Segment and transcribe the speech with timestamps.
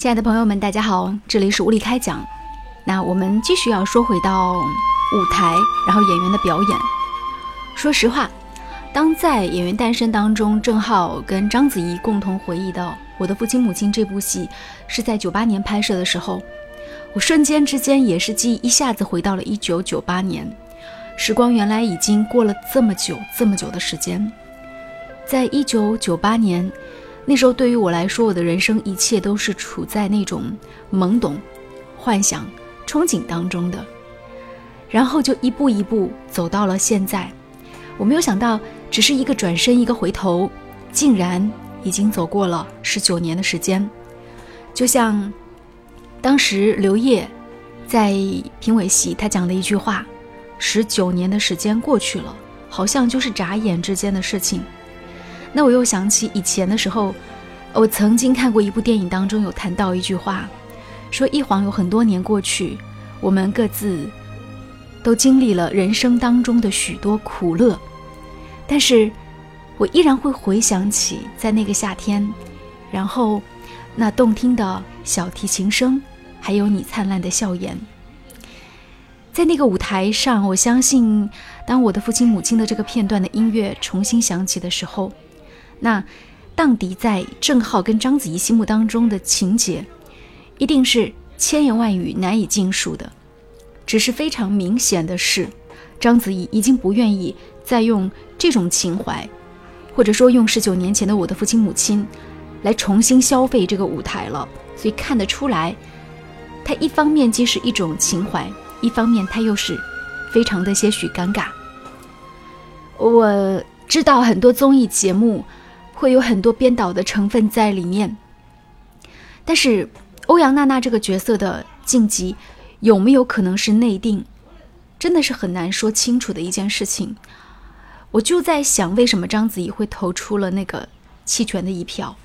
[0.00, 2.26] 亲爱的朋友们，大家好，这里是无力开讲。
[2.84, 5.54] 那我们继续要说回到舞台，
[5.86, 6.78] 然后演员的表演。
[7.76, 8.26] 说实话，
[8.94, 12.88] 当在《演员诞生》当中，郑浩跟章子怡共同回忆到
[13.18, 14.48] 《我的父亲母亲》这部戏
[14.88, 16.40] 是在九八年拍摄的时候，
[17.12, 20.50] 我瞬间之间也是记忆一下子回到了一九九八年。
[21.18, 24.32] 时光原来已经过了这么久这么久的时间，
[25.26, 26.72] 在一九九八年。
[27.26, 30.50] 那时候对于我来说，我的人生一切都是处在那种
[30.92, 31.38] 懵懂、
[31.96, 32.44] 幻想、
[32.86, 33.84] 憧憬当中的，
[34.88, 37.30] 然后就一步一步走到了现在。
[37.96, 38.58] 我没有想到，
[38.90, 40.50] 只是一个转身，一个回头，
[40.90, 41.52] 竟然
[41.82, 43.88] 已经走过了十九年的时间。
[44.72, 45.32] 就像
[46.20, 47.28] 当时刘烨
[47.86, 48.14] 在
[48.58, 50.06] 评委席他讲的一句话
[50.58, 52.34] ：“十九年的时间过去了，
[52.68, 54.62] 好像就是眨眼之间的事情。”
[55.52, 57.14] 那我又想起以前的时候，
[57.72, 60.48] 我曾经看过一部电影，当中有谈到一句话，
[61.10, 62.78] 说一晃有很多年过去，
[63.20, 64.08] 我们各自
[65.02, 67.78] 都经历了人生当中的许多苦乐，
[68.66, 69.10] 但是
[69.76, 72.32] 我依然会回想起在那个夏天，
[72.92, 73.42] 然后
[73.96, 76.00] 那动听的小提琴声，
[76.40, 77.76] 还有你灿烂的笑颜，
[79.32, 81.28] 在那个舞台上，我相信
[81.66, 85.12] 当我的父亲母亲的这个片段的音乐重新响起的时候。
[85.80, 86.04] 那，
[86.54, 89.82] 荡涤在郑浩跟章子怡心目当中的情节，
[90.58, 93.10] 一定是千言万语难以尽述的。
[93.86, 95.48] 只是非常明显的是，
[95.98, 99.26] 章子怡已经不愿意再用这种情怀，
[99.94, 102.02] 或者说用十九年前的《我的父亲母亲》
[102.62, 104.46] 来重新消费这个舞台了。
[104.76, 105.74] 所以看得出来，
[106.62, 108.46] 他一方面既是一种情怀，
[108.82, 109.80] 一方面他又是
[110.30, 111.46] 非常的些许尴尬。
[112.98, 115.42] 我知道很多综艺节目。
[116.00, 118.16] 会有很多编导的成分在里面，
[119.44, 119.86] 但是
[120.28, 122.34] 欧阳娜娜这个角色的晋级
[122.80, 124.24] 有没有可能是内定，
[124.98, 127.14] 真的是很难说清楚的一件事情。
[128.12, 130.88] 我就在想，为什么章子怡会投出了那个
[131.26, 132.16] 弃权的一票？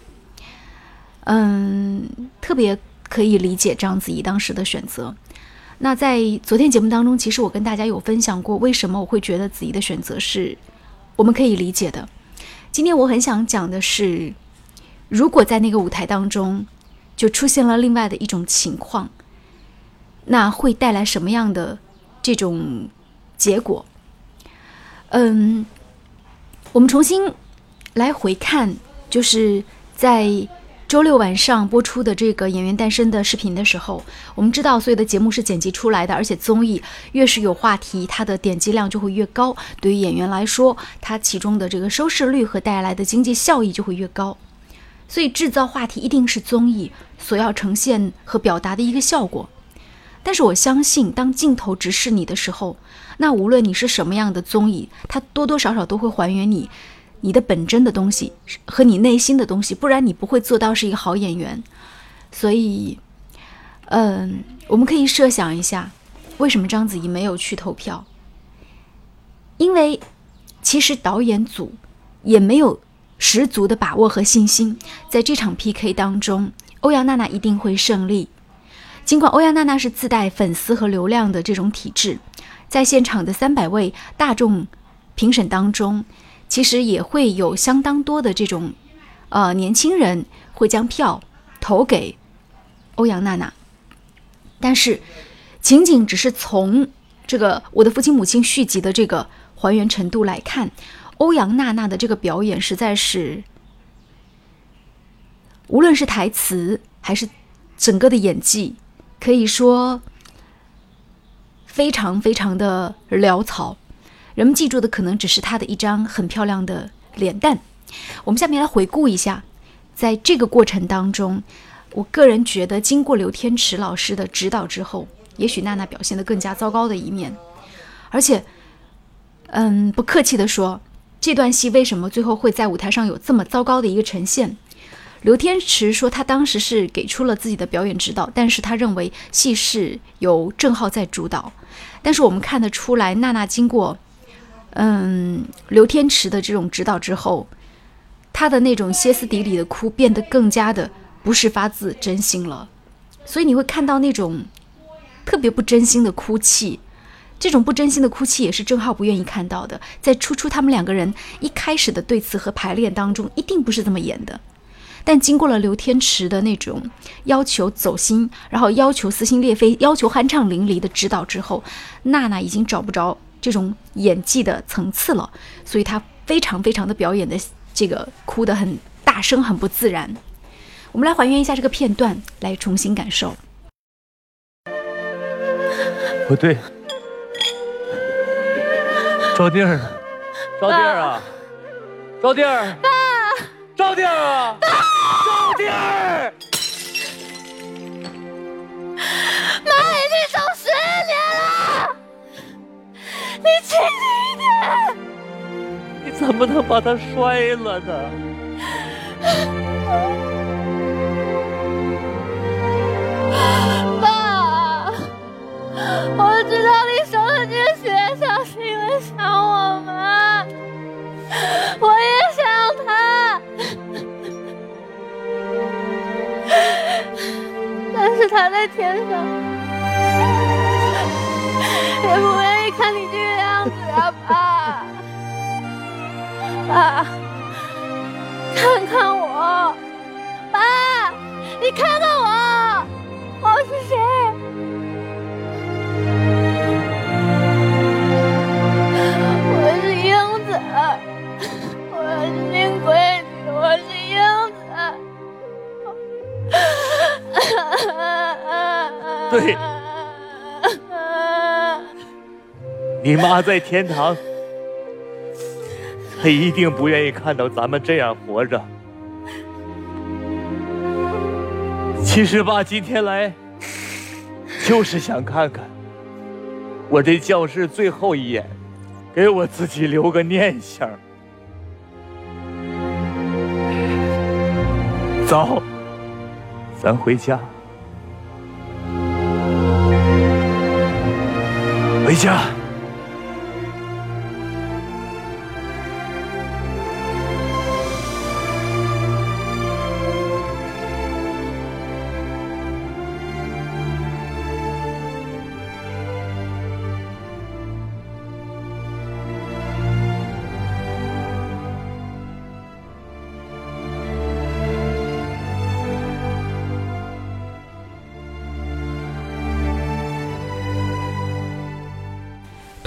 [1.25, 2.79] 嗯，特别
[3.09, 5.13] 可以理解章子怡当时的选择。
[5.79, 10.57] 那在昨天节目当中，其实我跟大家有分享过，为什么我会觉得子怡的选择是
[11.17, 12.07] 我们可以理解的。
[12.75, 14.33] 今天我很想讲的是，
[15.07, 16.65] 如果在那个舞台当中，
[17.15, 19.09] 就出现了另外的一种情况，
[20.25, 21.79] 那会带来什么样的
[22.21, 22.89] 这种
[23.37, 23.85] 结果？
[25.07, 25.65] 嗯，
[26.73, 27.31] 我们重新
[27.93, 28.75] 来回看，
[29.09, 29.63] 就是
[29.95, 30.45] 在。
[30.88, 36.79] 周六晚上播出的这个《演员诞生》的视频的时候，我们知道所有的节目是剪辑出来的，而且综艺
[37.13, 39.56] 越是有话题，它的点击量就会越高。
[39.81, 44.38] 对于演员来说，它其中的这个收视率和带来的经济效益就会越高。
[45.07, 49.50] 所以制造话题一定是综艺所要呈现和表达的一个效果。
[50.22, 52.78] 但是我相信，当镜头直视你的时候，
[53.17, 56.69] 那无论你是什么样的综艺，它多多少少都会还原你。
[57.25, 58.31] 你的本真的东西
[58.67, 61.63] 和你内心的东西，不然你不会做到是一个好演员。
[62.31, 62.99] 所以，
[63.85, 65.89] 嗯，我们可以设想一下，
[66.37, 68.05] 为什么章子怡没有去投票？
[69.57, 69.99] 因为
[70.61, 71.73] 其实导演组
[72.21, 72.79] 也没有
[73.17, 74.77] 十足的把握和信心，
[75.09, 78.29] 在这场 PK 当中，欧阳娜娜一定会胜利。
[79.03, 82.19] 尽管欧阳娜娜是自带粉丝和流量的这种体质，
[82.69, 84.67] 在现场的三百位大众
[85.15, 86.05] 评审当中。
[86.47, 88.73] 其实也会有相当多的这种，
[89.29, 91.22] 呃，年轻人会将票
[91.59, 92.17] 投给
[92.95, 93.53] 欧阳娜娜，
[94.59, 95.01] 但是
[95.59, 96.88] 仅仅只是从
[97.28, 100.72] 这个《我的父亲母亲》续集的这个还原程度来看，
[101.17, 103.44] 欧阳娜娜的这个表演实在是，
[105.67, 107.28] 无论是台词还是
[107.78, 108.75] 整个的演技，
[109.19, 110.01] 可以说
[111.66, 113.75] 非常非常的潦草。
[114.35, 117.57] 人们记住的可能只是她的一张很漂亮的脸蛋。
[118.25, 119.44] 我们下面来回顾一下，
[119.96, 121.41] 在这个过程当中，
[121.93, 127.34] 我个人觉得，经过刘天池老师的指导之后，也许娜娜表现的更加糟糕的一面。
[128.09, 128.43] 而且，
[129.47, 130.81] 嗯，不客气的说，
[131.22, 134.58] 这段戏为什么最后会在舞台上有这么糟糕的一个呈现？
[135.22, 141.53] 刘天池说，他当时是给出了自己的表演指导，但是他认为戏是由郑浩在主导。
[142.02, 143.97] 但是我们看得出来，娜娜经过。
[144.75, 147.47] 嗯，刘天池的这种指导之后，
[148.33, 150.89] 他的那种歇斯底里的哭变得更加的
[151.23, 152.67] 不是发自真心了，
[153.25, 154.43] 所以你会看到那种
[155.25, 156.81] 特别不真心的哭泣，
[157.39, 159.79] 这种不真心的哭泣也是郑浩不愿意看到的。
[160.01, 164.37] 在初初他们两个人一开始的对词和排练当中，一定不是这么演的，
[165.05, 166.83] 但经过了刘天池的那种
[167.23, 171.63] 要求走心，然后要求撕心裂肺，要求酣畅淋漓的指导之后，
[172.03, 175.31] 娜娜已经找不着这种演技的层次了，
[175.63, 177.37] 所以他非常非常的表演的
[177.75, 180.11] 这个哭得很大声，很不自然。
[180.91, 183.35] 我们来还原一下这个片段，来重新感受。
[186.27, 186.57] 不对，
[189.37, 189.91] 招弟儿呢？
[190.59, 191.21] 招弟儿啊！
[192.23, 192.75] 招弟儿！
[192.81, 192.89] 爸！
[193.75, 194.57] 招弟儿啊！
[195.23, 196.33] 招弟儿！
[203.45, 203.85] 你清醒
[204.25, 204.49] 一点！
[206.03, 207.93] 你怎么能把他摔了呢？
[214.01, 214.91] 爸，
[216.17, 217.53] 我知道你受了这
[217.83, 219.93] 些伤是因为想我们，
[221.79, 222.43] 我也想
[222.83, 222.87] 他，
[227.93, 229.11] 但是他在天上，
[232.03, 234.34] 也不愿你看你这个样子啊，爸，
[236.67, 237.06] 爸，
[238.56, 239.72] 看看我，
[240.52, 240.58] 爸，
[241.62, 242.26] 你看看我。
[243.40, 243.96] 我是谁？
[249.52, 249.53] 我
[249.84, 250.09] 是英
[250.47, 250.50] 子，
[251.91, 252.90] 我是林闺
[253.22, 254.17] 女，我是英
[254.50, 254.59] 子。
[259.29, 259.53] 对，
[263.05, 264.17] 你妈在天堂，
[266.19, 268.60] 她一定不愿意看到咱们这样活着。
[272.03, 273.31] 其实爸今天来，
[274.67, 275.65] 就是想看看
[276.89, 278.43] 我这教室最后一眼，
[279.13, 280.89] 给我自己留个念想。
[285.27, 285.62] 走，
[286.81, 287.39] 咱回家，
[292.03, 292.41] 回家。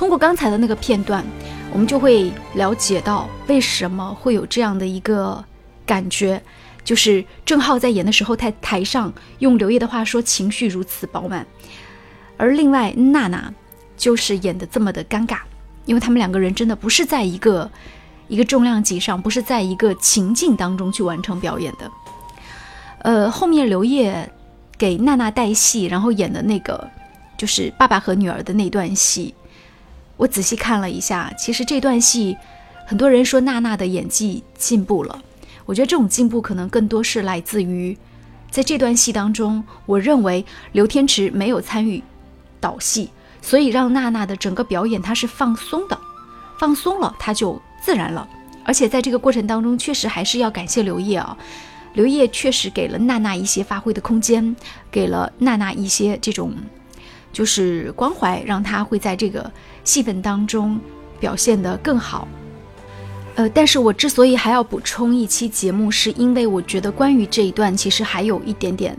[0.09, 1.23] 通过刚才的那个片段，
[1.71, 5.45] 我们就会了解到为什么会有这样的一个
[5.85, 6.43] 感觉，
[6.83, 11.47] 就是郑浩在演的时候，在台上用刘烨的话说，情绪如此饱满，
[12.39, 13.53] 而另外娜娜
[13.99, 15.41] 就是演的这么的尴尬，
[15.85, 17.71] 因为他们两个人真的不是在一个
[18.29, 21.91] 一个重量级上，不是在一个情境当中去完成表演的。
[23.01, 24.27] 呃，后面刘烨
[24.79, 26.89] 给娜娜带戏，然后演的那个
[27.37, 29.35] 就是爸爸和女儿的那段戏。
[30.19, 32.37] 我仔细看了一下，其实这段戏，
[32.85, 35.23] 很多人说娜娜的演技进步了。
[35.65, 37.97] 我觉得这种进步可能更多是来自于，
[38.51, 42.03] 在这段戏当中，我认为刘天池没有参与
[42.59, 43.11] 导戏，
[43.41, 45.97] 所以让娜娜的整个表演她是放松的，
[46.59, 48.29] 放松了，她就自然了。
[48.65, 51.39] 而且在这个过程当中，确实还是要感谢刘烨啊，
[51.93, 54.57] 刘烨确实给了娜娜一些发挥的空间，
[54.91, 56.53] 给了娜娜一些这种。
[57.39, 59.49] 就是关怀，让他会在这个
[59.85, 60.77] 戏份当中
[61.21, 62.27] 表现得更好。
[63.37, 68.99] 呃，但是我之所以还要补充一期节目，是因为我觉得关于这一段，其实还有一点点，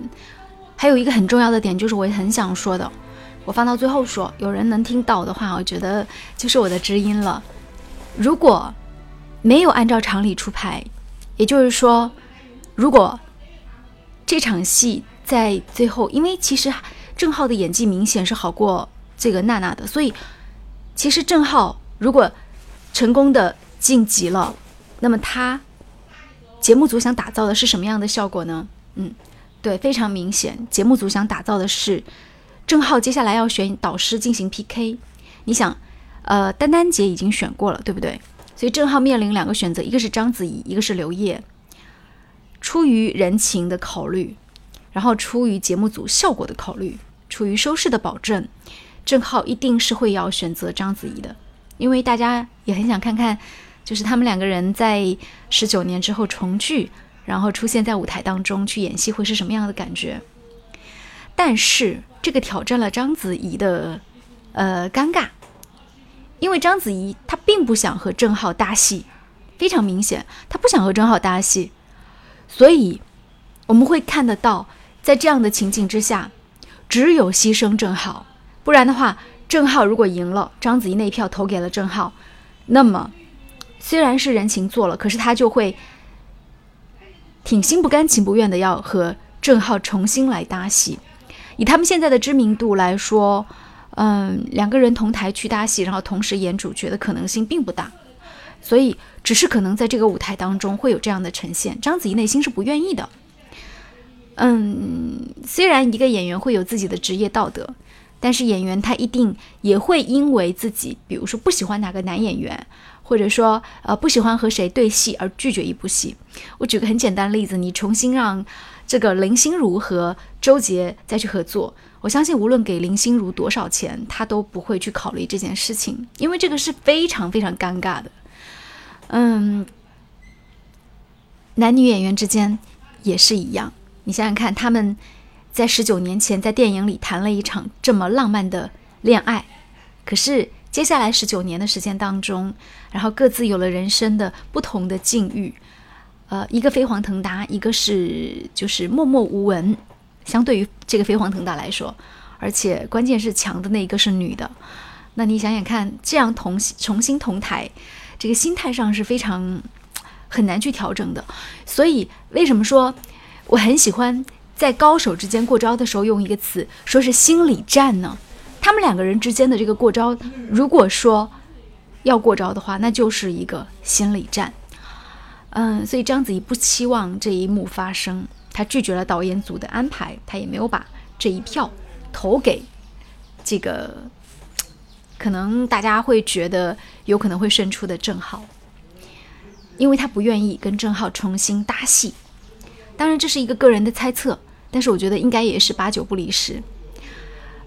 [0.78, 2.90] 还有一个很重要的点，就是我也很想说的，
[3.44, 7.44] 我放到最后说，有人能听到的话，我觉得就是我的知音了。
[8.16, 8.74] 如果
[9.42, 10.82] 没有按照常理出牌，
[11.36, 12.10] 也就是说，
[12.74, 13.20] 如果
[14.26, 16.74] 这场戏在最后，因为其实。
[17.20, 20.14] 郑浩的演技明显是好过这个娜娜的，所以
[20.96, 22.32] 其实郑浩如果
[22.94, 24.56] 成功的晋级了，
[25.02, 25.60] 那么他
[26.62, 28.66] 节目组想打造的是什么样的效果呢？
[28.96, 29.14] 嗯，
[29.62, 32.02] 对，非常明显，节目组想打造的是
[32.66, 34.98] 郑浩接下来要选导师进行 PK。
[35.44, 35.76] 你想，
[36.22, 38.22] 呃，丹丹姐已经选过了，对不对？
[38.56, 41.44] 所以郑浩面临两个选择，一个是章子怡，一个是刘烨。
[42.62, 44.38] 出于人情的考虑，
[44.94, 46.98] 然后出于节目组效果的考虑。
[47.30, 48.48] 处于收视的保证，
[49.06, 51.36] 郑浩一定是会要选择章子怡的，
[51.78, 53.38] 因为大家也很想看看，
[53.86, 55.16] 就是他们两个人在
[55.50, 56.92] 十九年之后重聚，
[57.26, 60.22] 然后出现在舞台当中去演戏会是什么样的感觉。
[61.36, 64.02] 但是这个挑战了章子怡的
[64.52, 65.30] 呃尴尬，
[66.40, 69.06] 因为章子怡她并不想和郑浩搭戏，
[69.58, 71.72] 非常明显，她不想和郑浩搭戏，
[72.48, 73.02] 所以
[73.68, 74.68] 我们会看得到，
[75.02, 76.30] 在这样的情景之下，
[76.90, 78.26] 只有牺牲郑浩，
[78.64, 79.18] 不然的话，
[79.48, 82.12] 郑浩如果赢了，章子怡那一票投给了郑浩，
[82.66, 83.12] 那么
[83.80, 85.76] 虽然是人情做了，可是他就会
[87.44, 90.98] 挺心不甘情不愿的要和郑浩重新来搭戏。
[91.58, 93.46] 以他们现在的知名度来说，
[93.92, 97.92] 嗯，两个人同台去搭戏，然后同时演主角的可能性并不大，
[98.62, 101.80] 所以只是可能在这个舞台当中会有这样的呈现。
[101.80, 103.08] 章子怡内心是不愿意的。
[104.40, 107.76] 嗯，虽然一个演员会有自己的职业道德，
[108.20, 112.68] 但是演员他一定也会因为自己，比如说不喜欢哪个男演员，
[113.04, 116.16] 或者说呃不喜欢和谁对戏而拒绝一部戏。
[116.58, 118.46] 我举个很简单的例子，你重新让。
[118.90, 128.10] 这个林心如和周杰再去合作，我相信无论给林心如多少钱，他都不会去考虑这件事情，因为这个是非常非常尴尬的。
[129.10, 129.64] 嗯，
[131.54, 132.58] 男女演员之间
[133.04, 133.72] 也是一样，
[134.10, 134.98] 你想想看，他们
[135.52, 139.46] 在十九年前在电影里谈了一场这么浪漫的恋爱，
[140.04, 142.52] 可是接下来十九年的时间当中，
[142.92, 145.54] 然后各自有了人生的不同的境遇。
[146.30, 149.78] 呃，一个飞黄腾达，一个是就是默默无闻。
[150.26, 151.96] 相对于这个飞黄腾达来说，
[152.40, 154.50] 而且关键是强的那一个是女的。
[155.14, 157.70] 那你想想看，这样同重新同台，
[158.18, 159.62] 这个心态上是非常
[160.28, 161.24] 很难去调整的。
[161.64, 162.92] 所以为什么说
[163.50, 164.24] 我很喜欢
[164.56, 168.16] 在高手之间过招的时候用一个词，说是心理战呢？
[168.62, 170.16] 他们两个人之间的这个过招，
[170.50, 171.30] 如果说
[172.04, 174.54] 要过招的话，那就是一个心理战。
[175.52, 180.86] 嗯，所以章子怡不期望这一幕发生，她拒绝了导演组的安排，她也没有把
[181.18, 181.72] 这一票
[182.14, 182.62] 投给
[183.44, 184.04] 这个
[185.18, 188.46] 可能大家会觉得有可能会胜出的郑浩，
[189.80, 192.14] 因为她不愿意跟郑浩重新搭戏。
[193.00, 194.38] 当然这是一个个人的猜测，
[194.70, 196.62] 但是我觉得应该也是八九不离十。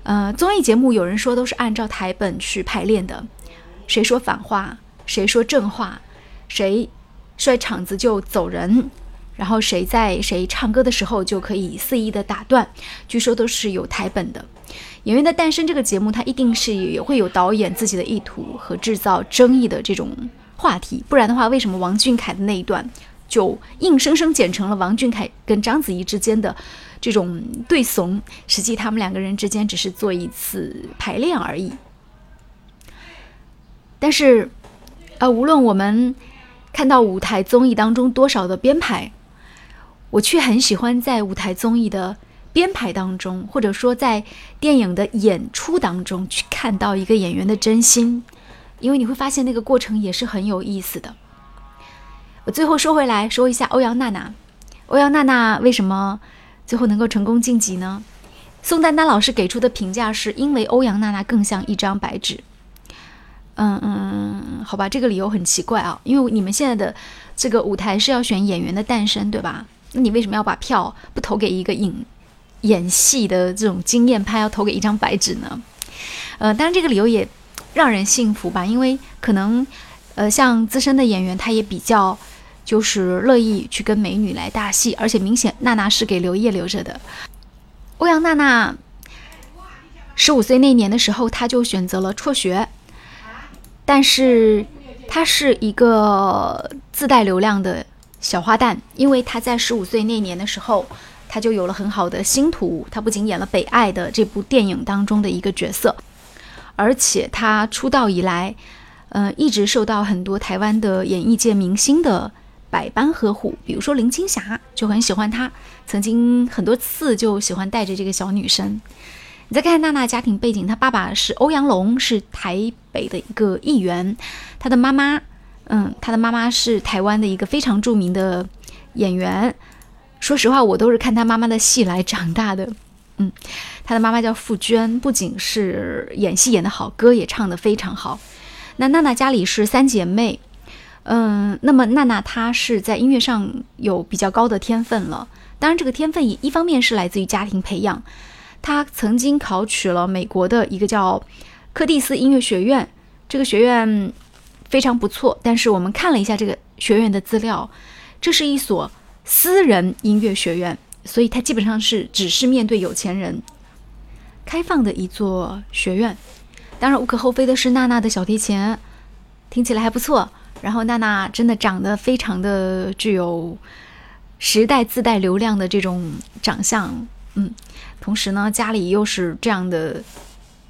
[0.02, 3.24] 呃，综艺节目有人说都是按照台本去排练的，
[3.86, 6.02] 谁说反话，谁说正话，
[6.48, 6.90] 谁。
[7.38, 8.88] 摔场子就走人，
[9.34, 12.68] 然后谁在谁唱歌的时候就可以肆意的打断，
[13.08, 14.44] 据说都是有台本的。
[15.04, 20.10] 《演员的诞生》这个节目，它一定是也会有导演自己的意图和制造争议的这种
[20.56, 22.88] 话题，不然的话，为什么王俊凯的那一段
[23.32, 26.54] 就硬生生剪成了王俊凯跟章子怡之间的
[27.00, 28.20] 这种对怂？
[28.46, 31.72] 实际他们两个人之间只是做一次排练而已。
[33.98, 34.50] 但是，
[35.18, 36.14] 呃，无论我们。
[36.74, 39.12] 看到舞台综艺当中多少的编排，
[40.08, 42.16] 我却很喜欢在舞台综艺的
[42.50, 44.24] 编排当中，或者说在
[44.58, 48.24] 电影的演出当中去看到一个演员的真心，
[48.80, 51.14] 因为你会发现那个过程也是很有意思的。
[52.44, 54.32] 我最后说回来说一下欧阳娜娜，
[54.86, 56.18] 欧阳娜娜为什么
[56.66, 58.02] 最后能够成功晋级呢？
[58.62, 62.40] 宋丹丹老师给出的评价是因为欧阳娜娜更像一张白纸。
[63.54, 66.94] 嗯嗯，好吧，这个理由很奇怪啊，因为你们现在的
[67.36, 69.64] 这个舞台是要选演员的诞生，对吧？
[69.92, 71.94] 那你为什么要把票不投给一个演
[72.62, 75.62] 演戏的这种经验派，要投给一张白纸呢？
[76.38, 77.28] 呃，当然这个理由也
[77.74, 79.66] 让人信服吧，因为可能
[80.14, 82.18] 呃像资深的演员，他也比较
[82.64, 87.00] 就是乐意去跟美女来搭戏，而且明显娜娜是给刘烨留着的。
[87.98, 88.74] 欧阳娜娜
[90.14, 92.68] 十五岁那年的时候，她就选择了辍学。
[93.84, 94.64] 但是，
[95.08, 97.84] 他是一个自带流量的
[98.20, 100.86] 小花旦，因为他在十五岁那年的时候，
[101.28, 102.86] 他就有了很好的星途。
[102.92, 105.94] 他不仅演了《北爱》的这部电影当中的一个角色，
[106.76, 108.54] 而且他出道以来，
[109.12, 112.32] 呃，一直受到很多台湾的演艺界明星的
[112.70, 113.54] 百般呵护。
[113.66, 115.52] 比如说林青霞就很喜欢她，
[115.86, 118.80] 曾经很多次就喜欢带着这个小女生。
[119.48, 124.16] 你再看娜娜家庭背景，她爸爸是欧阳龙，是台北的一个议员。
[124.58, 125.20] 她的妈妈，
[125.66, 128.48] 嗯，她的妈妈是台湾的一个非常著名的
[128.94, 129.54] 演员。
[130.20, 132.66] 说实话，我都是看她妈妈的戏来长大的。
[133.18, 133.30] 嗯，
[133.84, 138.18] 她的妈妈叫傅娟，不仅是演戏演得好，歌也唱得非常好。
[138.82, 140.40] 那娜娜家里是三姐妹，
[141.04, 145.28] 嗯，那么娜娜她是在音乐上有比较高的天分了。
[145.60, 148.02] 当然，这个天分一一方面是来自于家庭培养。
[148.60, 151.22] 她曾经考取了美国的一个叫
[151.72, 152.88] 柯蒂斯音乐学院，
[153.28, 154.12] 这个学院
[154.68, 155.38] 非常不错。
[155.44, 157.70] 但是我们看了一下这个学院的资料，
[158.20, 158.90] 这是一所
[159.24, 163.40] 私人音乐学院，所以它基本上是只是面对有钱人
[164.44, 166.16] 开放的一座学院。
[166.82, 168.76] 当然，无可厚非的是，娜娜的小提琴
[169.48, 170.28] 听起来还不错。
[170.60, 173.56] 然后，娜娜真的长得非常的具有
[174.40, 176.12] 时代自带流量的这种
[176.42, 177.48] 长相，嗯，
[178.00, 180.02] 同时呢，家里又是这样的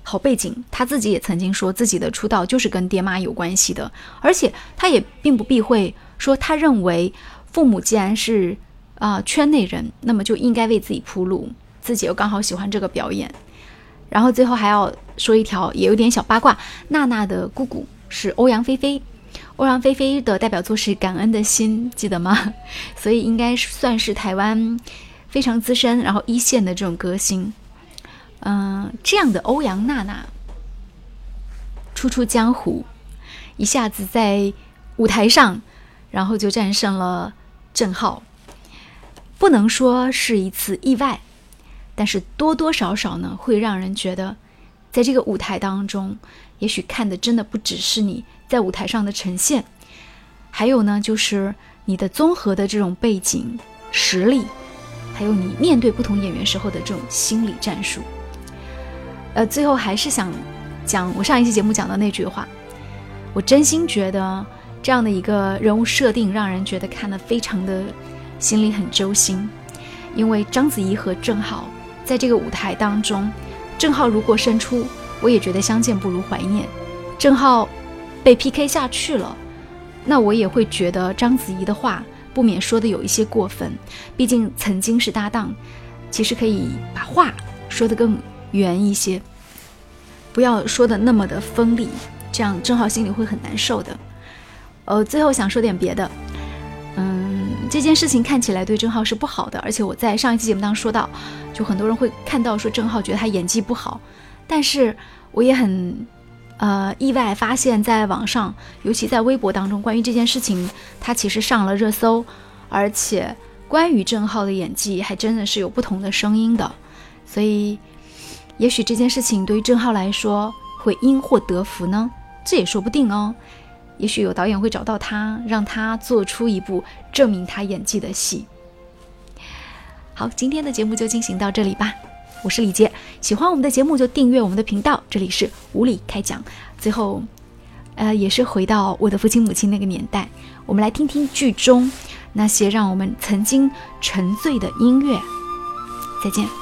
[0.02, 3.90] 好背景，他自己也曾经说自己的出道就是跟爹妈有关系的，
[4.20, 7.10] 而且他也并不避讳说，他认为
[7.50, 8.54] 父母既然是
[8.98, 11.48] 啊圈内人，那么就应该为自己铺路，
[11.80, 13.34] 自己又刚好喜欢这个表演，
[14.12, 16.54] 然后最后还要说一条也有点小八卦，
[16.88, 19.00] 娜娜的姑姑是欧阳菲菲。
[19.56, 22.52] 欧阳菲菲的代表作是《感恩的心》，记得吗？
[22.94, 24.78] 所以应该算是台湾
[25.28, 27.54] 非常资深，然后一线的这种歌星。
[28.40, 30.26] 嗯，这样的欧阳娜娜
[31.94, 32.84] 初出江湖，
[33.56, 34.52] 一下子在
[34.96, 35.62] 舞台上，
[36.10, 37.32] 然后就战胜了
[37.72, 38.22] 郑浩，
[39.38, 41.20] 不能说是一次意外，
[42.02, 44.34] 但是多多少少呢，会让人觉得，
[44.90, 46.18] 在这个舞台当中，
[46.58, 48.24] 也许看的真的不只是你。
[48.48, 49.62] 在舞台上的呈现，
[50.50, 51.54] 还有呢，就是
[51.84, 53.56] 你的综合的这种背景
[53.92, 54.42] 实力，
[55.14, 58.00] 还有你面对不同演员时候的这种心理战术。
[59.34, 60.32] 呃，最后还是想
[60.84, 62.48] 讲我上一期节目讲的那句话，
[63.32, 64.44] 我真心觉得
[64.82, 67.84] 这样的一个人物设定，让人觉得看得非常的
[68.40, 69.48] 心里很揪心。
[70.14, 71.70] 因为章子怡和郑浩
[72.04, 73.30] 在这个舞台当中，
[73.78, 74.86] 郑浩如果胜出，
[75.20, 76.66] 我也觉得相见不如怀念。
[77.18, 77.68] 郑浩。
[78.24, 79.36] 被 PK 下去了，
[80.04, 83.72] 那我也会觉得章子怡的话不免说的有一些过分。
[84.16, 85.52] 毕竟曾经是搭档，
[86.08, 87.34] 其实可以把话
[87.68, 88.16] 说得更
[88.52, 89.20] 圆一些，
[90.32, 91.88] 不要说的那么的锋利，
[92.30, 93.98] 这样郑浩心里会很难受的。
[94.84, 96.08] 呃，最后想说点别的，
[96.94, 97.31] 嗯，
[97.70, 101.08] 这件事情看起来对郑浩是不好的，而且我在上一期节目当中说到，
[101.52, 104.00] 就很多人会看到说郑浩觉得他演技不好，
[104.46, 104.96] 但是
[105.32, 106.06] 我也很。
[106.58, 108.54] 呃，意外发现，在网上，
[108.84, 112.24] 尤其在微博当中，关于这件事情，他其实上了热搜，
[112.68, 113.34] 而且
[113.66, 116.70] 关于郑浩的演技，还真的是有不同的声音的。
[117.26, 117.76] 所以，
[118.58, 122.08] 也许这件事情对于郑浩来说会因祸得福呢，
[122.46, 123.34] 这也说不定哦。
[123.98, 128.46] 也许有导演会找到他，让他做出一部证明他演技的戏。
[130.14, 131.92] 好，今天的节目就进行到这里吧。
[132.42, 135.02] 我是李杰，喜欢我们的节目就订阅我们的频道。
[135.08, 136.42] 这里是无理开讲。
[136.78, 137.22] 最后，
[137.94, 140.28] 呃，也是回到我的父亲母亲那个年代，
[140.66, 141.90] 我们来听听剧中
[142.32, 145.16] 那些让我们曾经沉醉的音乐。
[146.24, 146.61] 再见。